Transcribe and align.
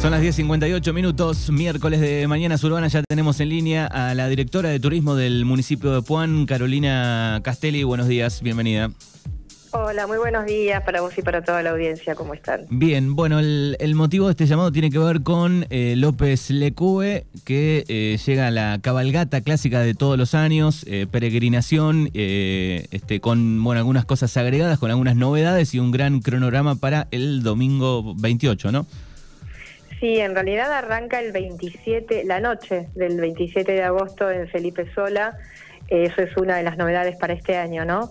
Son 0.00 0.12
las 0.12 0.22
10.58 0.22 0.94
minutos, 0.94 1.50
miércoles 1.50 2.00
de 2.00 2.26
Mañanas 2.26 2.64
Urbanas. 2.64 2.90
Ya 2.90 3.02
tenemos 3.06 3.38
en 3.40 3.50
línea 3.50 3.86
a 3.86 4.14
la 4.14 4.28
directora 4.28 4.70
de 4.70 4.80
turismo 4.80 5.14
del 5.14 5.44
municipio 5.44 5.92
de 5.92 6.00
Puan, 6.00 6.46
Carolina 6.46 7.38
Castelli. 7.44 7.82
Buenos 7.82 8.08
días, 8.08 8.40
bienvenida. 8.40 8.90
Hola, 9.72 10.06
muy 10.06 10.16
buenos 10.16 10.46
días 10.46 10.82
para 10.84 11.02
vos 11.02 11.16
y 11.18 11.22
para 11.22 11.44
toda 11.44 11.62
la 11.62 11.70
audiencia, 11.70 12.14
¿cómo 12.14 12.32
están? 12.32 12.62
Bien, 12.70 13.14
bueno, 13.14 13.40
el, 13.40 13.94
motivo 13.94 14.26
de 14.26 14.30
este 14.30 14.46
llamado 14.46 14.72
tiene 14.72 14.90
que 14.90 14.98
ver 14.98 15.22
con 15.22 15.66
eh, 15.68 15.94
López 15.98 16.48
Lecue, 16.48 17.26
que 17.44 17.84
eh, 17.86 18.18
llega 18.24 18.46
a 18.46 18.50
la 18.50 18.78
cabalgata 18.80 19.42
clásica 19.42 19.80
de 19.80 19.92
todos 19.92 20.16
los 20.16 20.34
años, 20.34 20.82
eh, 20.88 21.06
peregrinación, 21.10 22.08
este, 22.14 23.20
con 23.20 23.62
bueno, 23.62 23.80
algunas 23.80 24.06
cosas 24.06 24.34
agregadas, 24.38 24.78
con 24.78 24.90
algunas 24.90 25.14
novedades 25.14 25.74
y 25.74 25.78
un 25.78 25.90
gran 25.90 26.20
cronograma 26.20 26.76
para 26.76 27.06
el 27.10 27.42
domingo 27.42 28.14
28, 28.16 28.72
¿no? 28.72 28.86
Sí, 30.00 30.18
en 30.18 30.34
realidad 30.34 30.72
arranca 30.72 31.20
el 31.20 31.30
27, 31.30 32.24
la 32.24 32.40
noche 32.40 32.88
del 32.94 33.20
27 33.20 33.70
de 33.70 33.82
agosto 33.82 34.30
en 34.30 34.48
Felipe 34.48 34.90
Sola. 34.94 35.36
Eso 35.88 36.22
es 36.22 36.34
una 36.38 36.56
de 36.56 36.62
las 36.62 36.78
novedades 36.78 37.16
para 37.16 37.34
este 37.34 37.58
año, 37.58 37.84
¿no? 37.84 38.08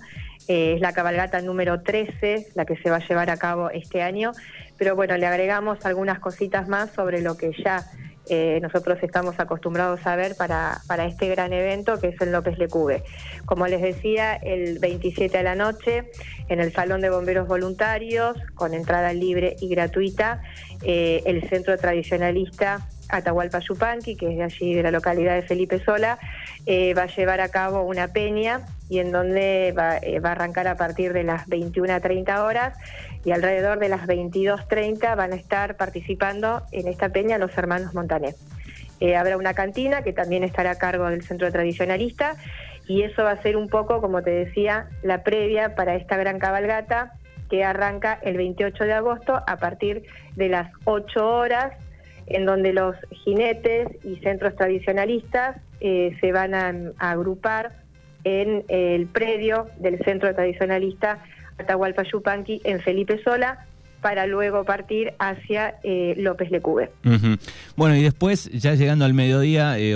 Eh, 0.48 0.74
es 0.76 0.82
la 0.82 0.94
cabalgata 0.94 1.42
número 1.42 1.82
13, 1.82 2.50
la 2.54 2.66
que 2.66 2.78
se 2.78 2.92
va 2.92 2.98
a 2.98 3.08
llevar 3.08 3.32
a 3.32 3.38
cabo 3.38 3.72
este 3.72 4.04
año. 4.04 4.34
Pero 4.78 4.96
bueno, 4.96 5.18
le 5.18 5.26
agregamos 5.26 5.84
algunas 5.84 6.20
cositas 6.20 6.68
más 6.68 6.92
sobre 6.92 7.22
lo 7.22 7.36
que 7.38 7.54
ya 7.64 7.84
eh, 8.30 8.60
nosotros 8.62 9.00
estamos 9.02 9.40
acostumbrados 9.40 10.06
a 10.06 10.16
ver 10.16 10.36
para, 10.36 10.82
para 10.88 11.06
este 11.06 11.28
gran 11.28 11.52
evento 11.54 12.00
que 12.00 12.10
es 12.10 12.22
el 12.22 12.32
López 12.32 12.58
Lecube. 12.58 13.04
Como 13.46 13.68
les 13.68 13.82
decía, 13.82 14.36
el 14.36 14.80
27 14.80 15.38
a 15.38 15.44
la 15.44 15.56
noche 15.56 16.12
en 16.48 16.60
el 16.60 16.72
Salón 16.72 17.02
de 17.02 17.10
Bomberos 17.10 17.48
Voluntarios, 17.48 18.38
con 18.56 18.74
entrada 18.74 19.14
libre 19.14 19.56
y 19.60 19.70
gratuita, 19.70 20.42
eh, 20.84 21.22
el 21.26 21.48
Centro 21.50 21.78
Tradicionalista 21.78 22.88
Atahualpa 23.10 23.60
Yupanqui, 23.60 24.16
que 24.16 24.32
es 24.32 24.38
de 24.38 24.44
allí 24.44 24.74
de 24.74 24.84
la 24.84 24.92
localidad 24.92 25.36
de 25.36 25.42
Felipe 25.42 25.84
Sola, 25.84 26.20
eh, 26.66 26.94
va 26.94 27.04
a 27.04 27.08
llevar 27.08 27.42
a 27.42 27.50
cabo 27.50 27.84
una 27.84 28.10
peña 28.10 28.62
y 28.90 29.00
en 29.00 29.12
donde 29.12 29.74
va, 29.78 30.00
va 30.24 30.30
a 30.30 30.32
arrancar 30.32 30.68
a 30.68 30.76
partir 30.76 31.14
de 31.14 31.24
las 31.24 31.48
21 31.48 31.94
a 31.94 32.00
30 32.00 32.44
horas 32.44 32.78
y 33.26 33.32
alrededor 33.32 33.80
de 33.80 33.90
las 33.90 34.08
22.30 34.08 35.16
van 35.16 35.34
a 35.34 35.36
estar 35.36 35.76
participando 35.76 36.64
en 36.72 36.88
esta 36.88 37.10
peña 37.10 37.38
los 37.38 37.56
hermanos 37.58 37.94
Montané. 37.94 38.36
Eh, 39.00 39.16
habrá 39.16 39.38
una 39.38 39.54
cantina 39.54 40.02
que 40.02 40.14
también 40.14 40.44
estará 40.44 40.72
a 40.72 40.76
cargo 40.76 41.10
del 41.10 41.24
centro 41.24 41.52
tradicionalista 41.52 42.36
y 42.88 43.04
eso 43.04 43.24
va 43.24 43.32
a 43.32 43.42
ser 43.42 43.56
un 43.56 43.70
poco, 43.70 44.02
como 44.02 44.22
te 44.24 44.32
decía, 44.32 44.88
la 45.04 45.24
previa 45.24 45.76
para 45.76 45.96
esta 45.96 46.18
gran 46.18 46.40
cabalgata 46.40 47.14
que 47.50 47.64
arranca 47.64 48.20
el 48.22 48.38
28 48.38 48.84
de 48.84 48.94
agosto 48.94 49.42
a 49.48 49.58
partir 49.58 50.04
de 50.36 50.50
las 50.50 50.72
8 50.86 51.28
horas, 51.28 51.74
en 52.30 52.46
donde 52.46 52.74
los 52.74 52.96
jinetes 53.12 53.88
y 54.04 54.18
centros 54.18 54.56
tradicionalistas 54.56 55.58
eh, 55.82 56.16
se 56.22 56.32
van 56.32 56.54
a 56.54 56.74
agrupar 56.98 57.74
en 58.24 58.64
el 58.68 59.08
predio 59.08 59.68
del 59.80 59.98
centro 60.04 60.34
tradicionalista 60.34 61.20
Atahualpa 61.58 62.04
Yupanqui 62.04 62.62
en 62.64 62.80
Felipe 62.82 63.22
Sola 63.24 63.66
para 64.02 64.26
luego 64.28 64.64
partir 64.64 65.14
hacia 65.20 65.76
eh, 65.84 66.16
López 66.18 66.52
Lecube. 66.52 66.90
Bueno, 67.76 67.96
y 67.96 68.04
después, 68.04 68.50
ya 68.52 68.74
llegando 68.76 69.06
al 69.06 69.14
mediodía, 69.14 69.78
eh, 69.78 69.96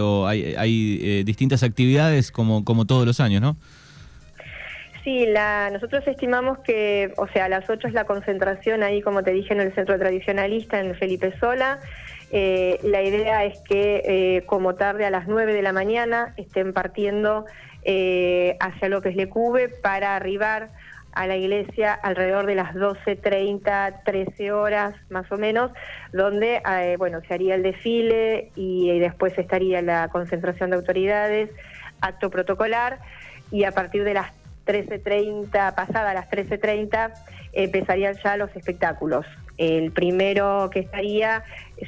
hay, 0.57 0.99
eh, 1.01 1.23
distintas 1.25 1.63
actividades 1.63 2.31
como, 2.31 2.65
como 2.65 2.85
todos 2.85 3.05
los 3.05 3.19
años, 3.19 3.41
¿no? 3.41 3.55
Sí, 5.03 5.25
la, 5.25 5.69
nosotros 5.71 6.03
estimamos 6.07 6.59
que, 6.59 7.13
o 7.17 7.27
sea, 7.27 7.45
a 7.45 7.49
las 7.49 7.69
8 7.69 7.89
es 7.89 7.93
la 7.93 8.05
concentración 8.05 8.83
ahí, 8.83 9.01
como 9.01 9.21
te 9.21 9.31
dije, 9.31 9.53
en 9.53 9.59
el 9.59 9.73
centro 9.75 9.97
tradicionalista, 9.97 10.79
en 10.79 10.95
Felipe 10.95 11.33
Sola. 11.39 11.79
La 12.33 13.01
idea 13.03 13.45
es 13.45 13.59
que 13.61 14.43
como 14.47 14.75
tarde 14.75 15.05
a 15.05 15.11
las 15.11 15.27
9 15.27 15.53
de 15.53 15.61
la 15.61 15.71
mañana 15.71 16.33
estén 16.37 16.73
partiendo 16.73 17.45
hacia 17.85 18.89
López 18.89 19.15
Lecube 19.15 19.69
para 19.69 20.15
arribar 20.15 20.71
a 21.13 21.27
la 21.27 21.35
iglesia 21.35 21.93
alrededor 21.93 22.45
de 22.45 22.55
las 22.55 22.73
12.30, 22.73 24.01
13 24.03 24.51
horas 24.51 24.95
más 25.09 25.31
o 25.31 25.37
menos, 25.37 25.71
donde 26.11 26.61
eh, 26.67 26.95
bueno, 26.97 27.21
se 27.27 27.33
haría 27.33 27.55
el 27.55 27.63
desfile 27.63 28.51
y, 28.55 28.99
después 28.99 29.37
estaría 29.37 29.81
la 29.81 30.07
concentración 30.09 30.71
de 30.71 30.77
autoridades, 30.77 31.49
acto 32.01 32.29
protocolar 32.29 32.99
y 33.51 33.63
a 33.63 33.71
partir 33.71 34.03
de 34.03 34.15
las 34.15 34.31
13.30, 34.65 35.75
pasada 35.75 36.13
las 36.13 36.29
13.30, 36.29 37.13
empezarían 37.53 38.15
ya 38.23 38.37
los 38.37 38.55
espectáculos. 38.55 39.25
El 39.57 39.91
primero 39.91 40.69
que 40.71 40.79
estaría 40.79 41.43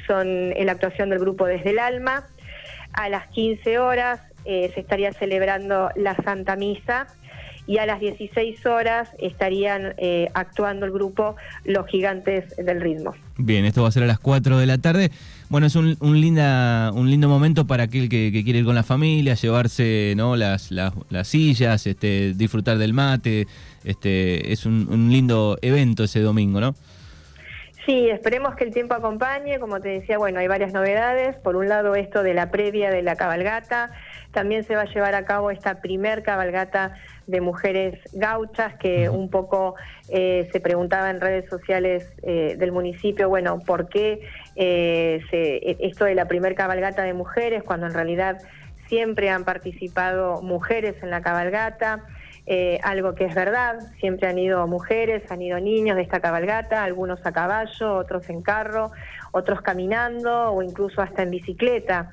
son 0.06 0.50
la 0.50 0.72
actuación 0.72 1.10
del 1.10 1.18
grupo 1.18 1.46
Desde 1.46 1.70
el 1.70 1.78
Alma. 1.78 2.26
A 2.92 3.08
las 3.08 3.26
15 3.28 3.78
horas 3.78 4.20
eh, 4.44 4.70
se 4.74 4.80
estaría 4.80 5.12
celebrando 5.12 5.90
la 5.96 6.14
Santa 6.16 6.56
Misa 6.56 7.08
y 7.66 7.78
a 7.78 7.86
las 7.86 8.00
16 8.00 8.64
horas 8.66 9.08
estarían 9.18 9.94
eh, 9.98 10.28
actuando 10.34 10.86
el 10.86 10.92
grupo 10.92 11.34
Los 11.64 11.86
Gigantes 11.88 12.54
del 12.56 12.80
Ritmo. 12.80 13.14
Bien, 13.38 13.64
esto 13.64 13.82
va 13.82 13.88
a 13.88 13.90
ser 13.92 14.04
a 14.04 14.06
las 14.06 14.20
4 14.20 14.58
de 14.58 14.66
la 14.66 14.78
tarde. 14.78 15.10
Bueno, 15.48 15.66
es 15.66 15.74
un, 15.74 15.96
linda, 16.00 16.92
un 16.94 17.10
lindo 17.10 17.28
momento 17.28 17.66
para 17.66 17.84
aquel 17.84 18.08
que, 18.08 18.30
quiere 18.44 18.60
ir 18.60 18.64
con 18.64 18.74
la 18.74 18.82
familia, 18.82 19.34
llevarse 19.34 20.14
¿no? 20.16 20.36
las, 20.36 20.70
las, 20.70 20.94
sillas, 21.26 21.86
este, 21.86 22.34
disfrutar 22.34 22.78
del 22.78 22.92
mate. 22.92 23.48
Este, 23.84 24.52
es 24.52 24.64
un, 24.64 24.86
un 24.88 25.10
lindo 25.10 25.58
evento 25.62 26.04
ese 26.04 26.20
domingo, 26.20 26.60
¿no? 26.60 26.74
Sí, 27.86 28.10
esperemos 28.10 28.56
que 28.56 28.64
el 28.64 28.72
tiempo 28.72 28.94
acompañe. 28.94 29.60
Como 29.60 29.80
te 29.80 29.88
decía, 29.88 30.18
bueno, 30.18 30.40
hay 30.40 30.48
varias 30.48 30.72
novedades. 30.72 31.36
Por 31.36 31.54
un 31.54 31.68
lado, 31.68 31.94
esto 31.94 32.24
de 32.24 32.34
la 32.34 32.50
previa 32.50 32.90
de 32.90 33.00
la 33.02 33.14
cabalgata. 33.14 33.92
También 34.32 34.64
se 34.64 34.74
va 34.74 34.82
a 34.82 34.92
llevar 34.92 35.14
a 35.14 35.24
cabo 35.24 35.52
esta 35.52 35.80
primer 35.80 36.24
cabalgata 36.24 36.96
de 37.28 37.40
mujeres 37.40 38.00
gauchas 38.12 38.74
que 38.74 39.08
un 39.08 39.30
poco 39.30 39.76
eh, 40.08 40.48
se 40.50 40.60
preguntaba 40.60 41.10
en 41.10 41.20
redes 41.20 41.48
sociales 41.48 42.12
eh, 42.24 42.56
del 42.58 42.72
municipio, 42.72 43.28
bueno, 43.28 43.60
¿por 43.60 43.88
qué 43.88 44.20
eh, 44.56 45.20
e, 45.30 45.76
esto 45.80 46.04
de 46.04 46.16
la 46.16 46.26
primer 46.26 46.56
cabalgata 46.56 47.04
de 47.04 47.14
mujeres 47.14 47.62
cuando 47.62 47.86
en 47.86 47.94
realidad 47.94 48.38
siempre 48.88 49.30
han 49.30 49.44
participado 49.44 50.42
mujeres 50.42 50.96
en 51.02 51.10
la 51.10 51.22
cabalgata? 51.22 52.04
Eh, 52.48 52.78
algo 52.84 53.16
que 53.16 53.24
es 53.24 53.34
verdad, 53.34 53.80
siempre 53.98 54.28
han 54.28 54.38
ido 54.38 54.64
mujeres, 54.68 55.28
han 55.32 55.42
ido 55.42 55.58
niños 55.58 55.96
de 55.96 56.02
esta 56.02 56.20
cabalgata, 56.20 56.84
algunos 56.84 57.24
a 57.26 57.32
caballo, 57.32 57.96
otros 57.96 58.30
en 58.30 58.40
carro, 58.40 58.92
otros 59.32 59.62
caminando 59.62 60.52
o 60.52 60.62
incluso 60.62 61.02
hasta 61.02 61.24
en 61.24 61.32
bicicleta. 61.32 62.12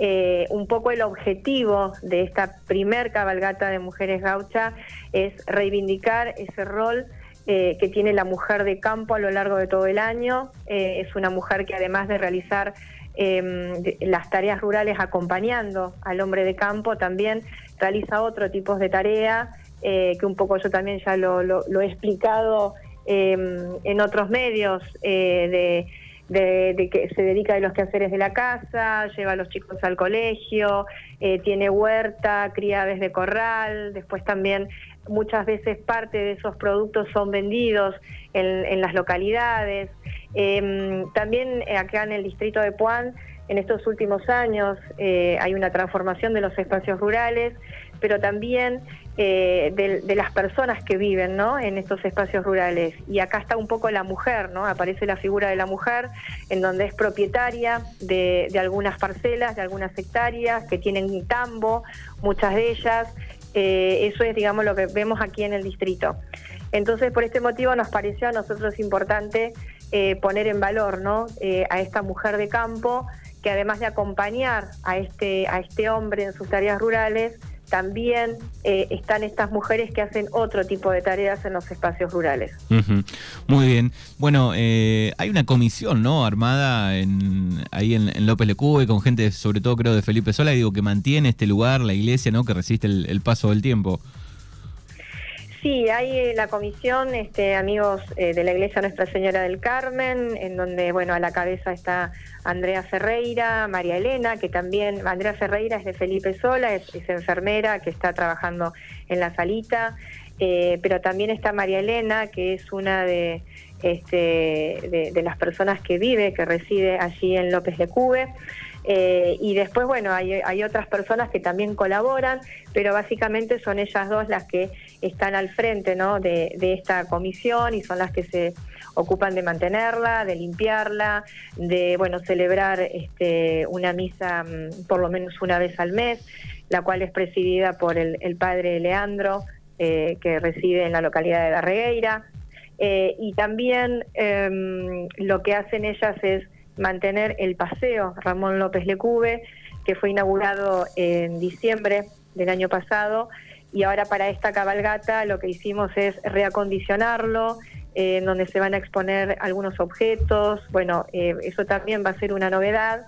Eh, 0.00 0.46
un 0.50 0.66
poco 0.66 0.90
el 0.90 1.02
objetivo 1.02 1.92
de 2.02 2.22
esta 2.22 2.56
primer 2.66 3.12
cabalgata 3.12 3.68
de 3.68 3.78
mujeres 3.78 4.20
gaucha 4.20 4.72
es 5.12 5.34
reivindicar 5.46 6.34
ese 6.38 6.64
rol 6.64 7.06
eh, 7.46 7.76
que 7.80 7.88
tiene 7.88 8.12
la 8.12 8.24
mujer 8.24 8.64
de 8.64 8.80
campo 8.80 9.14
a 9.14 9.18
lo 9.20 9.30
largo 9.30 9.56
de 9.56 9.68
todo 9.68 9.86
el 9.86 9.98
año. 9.98 10.50
es 10.66 11.14
una 11.14 11.30
mujer 11.30 11.66
que 11.66 11.74
además 11.74 12.08
de 12.08 12.18
realizar 12.18 12.74
em, 13.14 13.72
las 14.00 14.28
tareas 14.28 14.60
rurales 14.60 14.96
acompañando 14.98 15.94
al 16.02 16.20
hombre 16.20 16.44
de 16.44 16.56
campo, 16.56 16.96
también 16.96 17.42
realiza 17.78 18.22
otro 18.22 18.50
tipo 18.50 18.76
de 18.76 18.88
tareas 18.88 19.48
eh, 19.80 20.16
que 20.18 20.26
un 20.26 20.34
poco 20.34 20.56
yo 20.56 20.70
también 20.70 21.00
ya 21.04 21.16
lo, 21.16 21.62
he 21.80 21.86
explicado 21.86 22.74
em, 23.06 23.76
en 23.84 24.00
otros 24.00 24.28
medios, 24.28 24.82
eh, 25.02 25.86
de, 26.28 26.88
que 26.90 27.08
se 27.14 27.22
dedica 27.22 27.54
a 27.54 27.60
los 27.60 27.72
quehaceres 27.72 28.10
de 28.10 28.18
la 28.18 28.32
casa, 28.32 29.06
lleva 29.16 29.32
a 29.32 29.36
los 29.36 29.48
chicos 29.48 29.78
al 29.82 29.96
colegio, 29.96 30.84
eh, 31.20 31.38
tiene 31.38 31.70
huerta, 31.70 32.52
cría 32.54 32.84
desde 32.84 33.12
corral, 33.12 33.94
después 33.94 34.24
también 34.24 34.68
muchas 35.08 35.46
veces 35.46 35.78
parte 35.78 36.18
de 36.18 36.32
esos 36.32 36.56
productos 36.56 37.08
son 37.14 37.30
vendidos 37.30 37.94
en, 38.34 38.80
las 38.80 38.92
localidades. 38.92 39.90
Em, 40.34 41.10
también 41.14 41.64
acá 41.76 42.02
en 42.02 42.12
el 42.12 42.24
distrito 42.24 42.60
de 42.60 42.72
Puan, 42.72 43.14
en 43.48 43.56
estos 43.56 43.86
últimos 43.86 44.28
años 44.28 44.76
hay 44.98 45.54
una 45.54 45.70
transformación 45.70 46.34
de 46.34 46.42
los 46.42 46.58
espacios 46.58 47.00
rurales, 47.00 47.54
pero 48.00 48.20
también 48.20 48.82
eh, 49.20 49.72
de, 49.74 50.14
las 50.14 50.30
personas 50.30 50.84
que 50.84 50.96
viven 50.96 51.36
¿no? 51.36 51.58
en 51.58 51.76
estos 51.76 52.04
espacios 52.04 52.44
rurales. 52.44 52.94
Y 53.08 53.18
acá 53.18 53.38
está 53.38 53.56
un 53.56 53.66
poco 53.66 53.90
la 53.90 54.04
mujer, 54.04 54.50
¿no? 54.50 54.64
aparece 54.64 55.06
la 55.06 55.16
figura 55.16 55.48
de 55.48 55.56
la 55.56 55.66
mujer, 55.66 56.08
en 56.50 56.60
donde 56.60 56.84
es 56.84 56.94
propietaria 56.94 57.82
de, 57.98 58.48
algunas 58.60 58.96
parcelas, 58.96 59.56
de 59.56 59.62
algunas 59.62 59.98
hectáreas, 59.98 60.68
que 60.68 60.78
tienen 60.78 61.26
tambo, 61.26 61.82
muchas 62.22 62.54
de 62.54 62.70
ellas. 62.70 63.12
Eh, 63.54 64.08
eso 64.14 64.22
es, 64.22 64.36
digamos, 64.36 64.64
lo 64.64 64.76
que 64.76 64.86
vemos 64.86 65.20
aquí 65.20 65.42
en 65.42 65.52
el 65.52 65.64
distrito. 65.64 66.14
Entonces, 66.70 67.10
por 67.10 67.24
este 67.24 67.40
motivo 67.40 67.74
nos 67.74 67.88
pareció 67.88 68.28
a 68.28 68.32
nosotros 68.32 68.78
importante 68.78 69.52
eh, 69.90 70.14
poner 70.14 70.46
en 70.46 70.60
valor 70.60 71.00
¿no? 71.00 71.26
a 71.70 71.80
esta 71.80 72.02
mujer 72.02 72.36
de 72.36 72.48
campo, 72.48 73.08
que 73.42 73.50
además 73.50 73.80
de 73.80 73.86
acompañar 73.86 74.68
a 74.84 74.96
este, 74.96 75.48
a 75.48 75.58
este 75.58 75.90
hombre 75.90 76.22
en 76.22 76.34
sus 76.34 76.48
tareas 76.48 76.78
rurales, 76.78 77.40
también 77.68 78.36
eh, 78.64 78.86
están 78.90 79.22
estas 79.22 79.50
mujeres 79.50 79.92
que 79.92 80.02
hacen 80.02 80.26
otro 80.32 80.64
tipo 80.66 80.90
de 80.90 81.02
tareas 81.02 81.44
en 81.44 81.52
los 81.52 81.70
espacios 81.70 82.12
rurales. 82.12 82.52
Muy 83.46 83.66
bien. 83.66 83.92
Bueno, 84.18 84.52
eh, 84.54 85.12
hay 85.18 85.30
una 85.30 85.44
comisión, 85.44 86.02
¿no? 86.02 86.24
Armada 86.24 86.96
en, 86.96 87.64
ahí 87.70 87.94
en, 87.94 88.26
López 88.26 88.46
Lecube 88.46 88.86
con 88.86 89.00
gente, 89.00 89.30
sobre 89.32 89.60
todo 89.60 89.76
creo 89.76 89.94
de 89.94 90.02
Felipe 90.02 90.32
Sola, 90.32 90.50
digo 90.52 90.72
que 90.72 90.82
mantiene 90.82 91.30
este 91.30 91.46
lugar, 91.46 91.80
la 91.80 91.94
iglesia, 91.94 92.32
¿no? 92.32 92.44
Que 92.44 92.54
resiste 92.54 92.86
el 92.86 93.20
paso 93.20 93.50
del 93.50 93.62
tiempo. 93.62 94.00
Sí, 95.62 95.88
hay 95.88 96.16
eh, 96.16 96.34
la 96.36 96.46
comisión, 96.46 97.16
este, 97.16 97.56
amigos 97.56 98.00
eh, 98.16 98.32
de 98.32 98.44
la 98.44 98.52
Iglesia 98.52 98.80
Nuestra 98.80 99.06
Señora 99.06 99.42
del 99.42 99.58
Carmen, 99.58 100.36
en 100.36 100.56
donde, 100.56 100.92
bueno, 100.92 101.14
a 101.14 101.18
la 101.18 101.32
cabeza 101.32 101.72
está 101.72 102.12
Andrea 102.44 102.84
Ferreira, 102.84 103.66
María 103.66 103.96
Elena, 103.96 104.36
que 104.36 104.48
también, 104.48 105.04
Andrea 105.04 105.34
Ferreira 105.34 105.78
es 105.78 105.84
de 105.84 105.94
Felipe 105.94 106.34
Sola, 106.34 106.74
es, 106.76 106.88
enfermera 107.08 107.80
que 107.80 107.90
está 107.90 108.12
trabajando 108.12 108.72
en 109.08 109.18
la 109.18 109.34
salita, 109.34 109.96
eh, 110.38 110.78
pero 110.80 111.00
también 111.00 111.30
está 111.30 111.52
María 111.52 111.80
Elena, 111.80 112.28
que 112.28 112.54
es 112.54 112.72
una 112.72 113.04
de, 113.04 113.42
este, 113.82 115.10
de, 115.12 115.22
las 115.24 115.36
personas 115.38 115.80
que 115.80 115.98
vive, 115.98 116.34
que 116.34 116.44
reside 116.44 117.00
allí 117.00 117.36
en 117.36 117.50
López 117.50 117.78
de 117.78 117.88
Cube. 117.88 118.28
Y 119.40 119.54
después, 119.54 119.86
bueno, 119.86 120.12
hay, 120.14 120.62
otras 120.62 120.86
personas 120.86 121.28
que 121.28 121.40
también 121.40 121.74
colaboran, 121.74 122.40
pero 122.72 122.94
básicamente 122.94 123.58
son 123.58 123.78
ellas 123.78 124.08
dos 124.08 124.28
las 124.28 124.44
que 124.44 124.70
están 125.00 125.34
al 125.34 125.48
frente 125.50 125.94
de, 125.94 126.72
esta 126.72 127.04
comisión 127.06 127.74
y 127.74 127.82
son 127.82 127.98
las 127.98 128.10
que 128.10 128.24
se 128.24 128.54
ocupan 128.94 129.34
de 129.34 129.42
mantenerla, 129.42 130.24
de 130.24 130.36
limpiarla, 130.36 131.24
de 131.56 131.96
bueno 131.96 132.18
celebrar 132.18 132.80
este, 132.80 133.66
una 133.68 133.92
misa 133.92 134.44
mm, 134.44 134.86
por 134.86 135.00
lo 135.00 135.08
menos 135.08 135.40
una 135.40 135.58
vez 135.58 135.78
al 135.78 135.92
mes, 135.92 136.26
la 136.68 136.82
cual 136.82 137.02
es 137.02 137.10
presidida 137.10 137.74
por 137.74 137.96
el, 137.96 138.36
padre 138.36 138.80
Leandro, 138.80 139.44
eh, 139.78 140.18
que 140.20 140.40
reside 140.40 140.86
en 140.86 140.92
la 140.92 141.00
localidad 141.00 141.44
de 141.44 141.50
Darregueira. 141.50 142.24
Eh, 142.78 143.16
y 143.18 143.32
también 143.34 144.04
em, 144.14 145.08
lo 145.16 145.42
que 145.42 145.54
hacen 145.54 145.84
ellas 145.84 146.16
es 146.22 146.44
mantener 146.76 147.34
el 147.38 147.56
paseo 147.56 148.14
Ramón 148.20 148.58
López 148.58 148.86
Lecube, 148.86 149.42
que 149.84 149.94
fue 149.94 150.10
inaugurado 150.10 150.86
en 150.96 151.40
diciembre 151.40 152.06
del 152.34 152.48
año 152.50 152.68
pasado, 152.68 153.28
y 153.72 153.82
ahora 153.82 154.04
para 154.06 154.28
esta 154.28 154.52
cabalgata 154.52 155.24
lo 155.24 155.38
que 155.38 155.48
hicimos 155.48 155.90
es 155.96 156.16
reacondicionarlo, 156.22 157.58
eh, 157.94 158.18
en 158.18 158.24
donde 158.24 158.46
se 158.46 158.60
van 158.60 158.74
a 158.74 158.76
exponer 158.76 159.36
algunos 159.40 159.78
objetos, 159.80 160.60
bueno, 160.70 161.06
eh, 161.12 161.34
eso 161.42 161.64
también 161.64 162.04
va 162.04 162.10
a 162.10 162.18
ser 162.18 162.32
una 162.32 162.50
novedad 162.50 163.06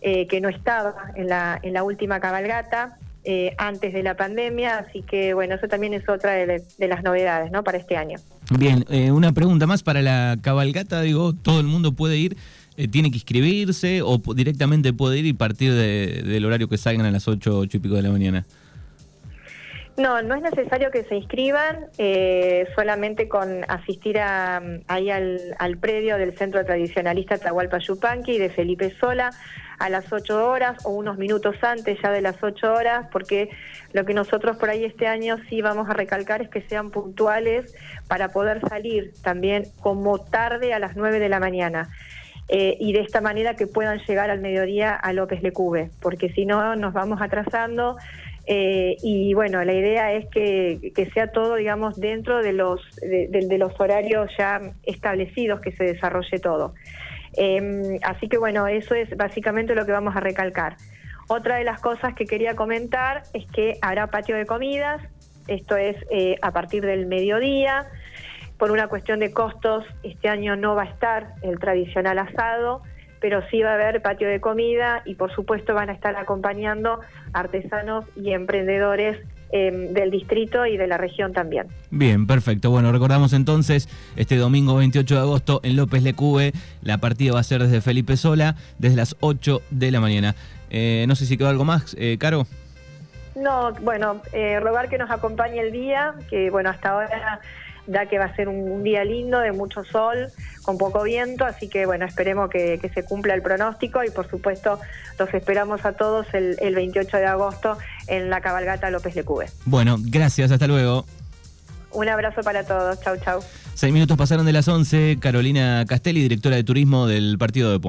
eh, 0.00 0.26
que 0.26 0.40
no 0.40 0.48
estaba 0.48 1.12
en 1.14 1.28
la, 1.28 1.58
en 1.62 1.74
la 1.74 1.82
última 1.82 2.20
cabalgata. 2.20 2.96
antes 3.58 3.92
de 3.92 4.02
la 4.02 4.14
pandemia, 4.16 4.78
así 4.78 5.02
que 5.02 5.34
bueno, 5.34 5.54
eso 5.54 5.68
también 5.68 5.92
es 5.92 6.08
otra 6.08 6.32
de, 6.32 6.62
de 6.78 6.88
las 6.88 7.02
novedades 7.02 7.52
¿no? 7.52 7.62
para 7.62 7.76
este 7.76 7.94
año. 7.98 8.18
Bien, 8.58 8.82
una 9.12 9.32
pregunta 9.32 9.66
más 9.66 9.82
para 9.82 10.00
la 10.00 10.38
cabalgata, 10.40 11.02
digo, 11.02 11.34
todo 11.34 11.60
el 11.60 11.66
mundo 11.66 11.92
puede 11.92 12.16
ir, 12.16 12.38
eh, 12.80 12.88
tiene 12.88 13.10
que 13.10 13.18
inscribirse 13.18 14.00
o 14.00 14.18
directamente 14.34 14.94
puede 14.94 15.18
ir 15.18 15.26
y 15.26 15.34
partir 15.34 15.74
del 15.74 16.44
horario 16.46 16.66
que 16.66 16.78
salgan 16.78 17.04
a 17.04 17.10
las 17.10 17.28
8, 17.28 17.58
8 17.58 17.76
y 17.76 17.80
pico 17.80 17.94
de 17.96 18.02
la 18.02 18.10
mañana? 18.10 18.46
No, 19.96 20.22
no 20.22 20.34
es 20.34 20.42
necesario 20.42 20.90
que 20.90 21.04
se 21.04 21.16
inscriban, 21.16 21.86
eh, 21.98 22.66
solamente 22.74 23.28
con 23.28 23.64
asistir 23.68 24.18
a, 24.18 24.62
ahí 24.86 25.10
al, 25.10 25.38
al, 25.58 25.76
predio 25.78 26.16
del 26.16 26.36
Centro 26.36 26.64
Tradicionalista 26.64 27.38
Tahualpa 27.38 27.78
Yupanqui 27.78 28.38
de 28.38 28.50
Felipe 28.50 28.94
Sola 28.98 29.30
a 29.80 29.88
las 29.88 30.12
8 30.12 30.46
horas 30.46 30.84
o 30.84 30.90
unos 30.90 31.18
minutos 31.18 31.56
antes 31.62 31.98
ya 32.02 32.12
de 32.12 32.20
las 32.20 32.42
8 32.42 32.72
horas, 32.72 33.06
porque 33.10 33.48
lo 33.92 34.04
que 34.04 34.14
nosotros 34.14 34.58
por 34.58 34.68
ahí 34.68 34.84
este 34.84 35.06
año 35.06 35.38
sí 35.48 35.62
vamos 35.62 35.88
a 35.88 35.94
recalcar 35.94 36.42
es 36.42 36.50
que 36.50 36.60
sean 36.62 36.90
puntuales 36.90 37.74
para 38.06 38.28
poder 38.28 38.60
salir 38.68 39.12
también 39.22 39.64
como 39.80 40.18
tarde 40.18 40.74
a 40.74 40.78
las 40.78 40.96
9 40.96 41.18
de 41.18 41.28
la 41.28 41.40
mañana. 41.40 41.88
Eh, 42.48 42.76
y 42.80 42.92
de 42.92 43.00
esta 43.00 43.20
manera 43.20 43.54
que 43.54 43.66
puedan 43.66 44.00
llegar 44.06 44.28
al 44.28 44.40
mediodía 44.40 44.94
a 44.94 45.12
López 45.12 45.42
Lecube, 45.42 45.90
porque 46.02 46.30
si 46.30 46.44
no 46.44 46.76
nos 46.76 46.92
vamos 46.92 47.22
atrasando. 47.22 47.96
Eh, 48.52 48.96
y 49.00 49.32
bueno, 49.32 49.62
la 49.62 49.72
idea 49.72 50.12
es 50.12 50.26
que, 50.26 50.92
sea 51.14 51.28
todo, 51.28 51.54
digamos, 51.54 52.00
dentro 52.00 52.42
de 52.42 52.52
los, 52.52 52.80
de, 53.00 53.58
los 53.58 53.78
horarios 53.78 54.28
ya 54.36 54.60
establecidos, 54.82 55.60
que 55.60 55.70
se 55.70 55.84
desarrolle 55.84 56.36
todo. 56.40 56.74
Em, 57.36 58.00
así 58.02 58.28
que 58.28 58.38
bueno, 58.38 58.66
eso 58.66 58.96
es 58.96 59.16
básicamente 59.16 59.76
lo 59.76 59.86
que 59.86 59.92
vamos 59.92 60.16
a 60.16 60.20
recalcar. 60.20 60.76
Otra 61.28 61.58
de 61.58 61.64
las 61.64 61.80
cosas 61.80 62.14
que 62.16 62.24
quería 62.24 62.56
comentar 62.56 63.22
es 63.34 63.46
que 63.52 63.78
habrá 63.82 64.08
patio 64.08 64.34
de 64.34 64.46
comidas, 64.46 65.00
esto 65.46 65.76
es 65.76 65.96
eh, 66.10 66.34
a 66.42 66.50
partir 66.50 66.84
del 66.84 67.06
mediodía, 67.06 67.86
por 68.58 68.72
una 68.72 68.88
cuestión 68.88 69.20
de 69.20 69.32
costos, 69.32 69.84
este 70.02 70.28
año 70.28 70.56
no 70.56 70.74
va 70.74 70.82
a 70.82 70.86
estar 70.86 71.34
el 71.42 71.60
tradicional 71.60 72.18
asado, 72.18 72.82
pero 73.20 73.42
sí 73.50 73.60
va 73.60 73.72
a 73.72 73.74
haber 73.74 74.02
patio 74.02 74.28
de 74.28 74.40
comida 74.40 75.02
y 75.04 75.14
por 75.14 75.32
supuesto 75.34 75.74
van 75.74 75.90
a 75.90 75.92
estar 75.92 76.16
acompañando 76.16 77.00
artesanos 77.32 78.04
y 78.16 78.32
emprendedores 78.32 79.18
em, 79.52 79.92
del 79.92 80.10
distrito 80.10 80.66
y 80.66 80.76
de 80.76 80.86
la 80.86 80.96
región 80.96 81.32
también. 81.32 81.66
Bien, 81.90 82.26
perfecto. 82.26 82.70
Bueno, 82.70 82.90
recordamos 82.92 83.32
entonces 83.32 83.88
este 84.16 84.36
domingo 84.36 84.74
28 84.76 85.14
de 85.14 85.20
agosto 85.20 85.60
en 85.62 85.76
López 85.76 86.02
Lecube. 86.02 86.52
La 86.82 86.98
partida 86.98 87.34
va 87.34 87.40
a 87.40 87.44
ser 87.44 87.62
desde 87.62 87.80
Felipe 87.80 88.16
Sola, 88.16 88.56
desde 88.78 88.96
las 88.96 89.16
8 89.20 89.60
de 89.70 89.90
la 89.90 90.00
mañana. 90.00 90.34
Eh, 90.70 91.04
no 91.08 91.14
sé 91.16 91.26
si 91.26 91.36
quedó 91.36 91.48
algo 91.48 91.64
más, 91.64 91.94
eh, 91.98 92.16
Caro. 92.18 92.46
No, 93.36 93.72
bueno, 93.82 94.20
eh, 94.32 94.58
rogar 94.60 94.88
que 94.88 94.98
nos 94.98 95.10
acompañe 95.10 95.60
el 95.60 95.72
día, 95.72 96.14
que 96.28 96.50
bueno, 96.50 96.70
hasta 96.70 96.90
ahora 96.90 97.40
da 97.90 98.06
que 98.06 98.18
va 98.18 98.26
a 98.26 98.36
ser 98.36 98.48
un, 98.48 98.82
día 98.84 99.04
lindo, 99.04 99.40
de 99.40 99.52
mucho 99.52 99.84
sol, 99.84 100.28
con 100.62 100.78
poco 100.78 101.02
viento, 101.02 101.44
así 101.44 101.68
que 101.68 101.86
bueno, 101.86 102.06
esperemos 102.06 102.48
que, 102.48 102.78
se 102.94 103.04
cumpla 103.04 103.34
el 103.34 103.42
pronóstico 103.42 104.04
y 104.04 104.10
por 104.10 104.28
supuesto 104.30 104.78
los 105.18 105.32
esperamos 105.34 105.84
a 105.84 105.92
todos 105.92 106.26
el, 106.32 106.74
28 106.74 107.16
de 107.16 107.26
agosto 107.26 107.76
en 108.06 108.30
la 108.30 108.40
cabalgata 108.40 108.90
López 108.90 109.14
de 109.14 109.24
Cube. 109.24 109.46
Bueno, 109.64 109.96
gracias, 109.98 110.50
hasta 110.50 110.66
luego. 110.66 111.04
Un 111.92 112.08
abrazo 112.08 112.42
para 112.42 112.64
todos, 112.64 113.00
chau 113.00 113.16
chau. 113.16 113.40
Seis 113.74 113.92
minutos 113.92 114.16
pasaron 114.16 114.46
de 114.46 114.52
las 114.52 114.68
11, 114.68 115.18
Carolina 115.20 115.84
Castelli, 115.88 116.22
directora 116.22 116.54
de 116.54 116.62
turismo 116.62 117.06
del 117.06 117.38
partido 117.38 117.72
de 117.72 117.80
Puebla. 117.80 117.88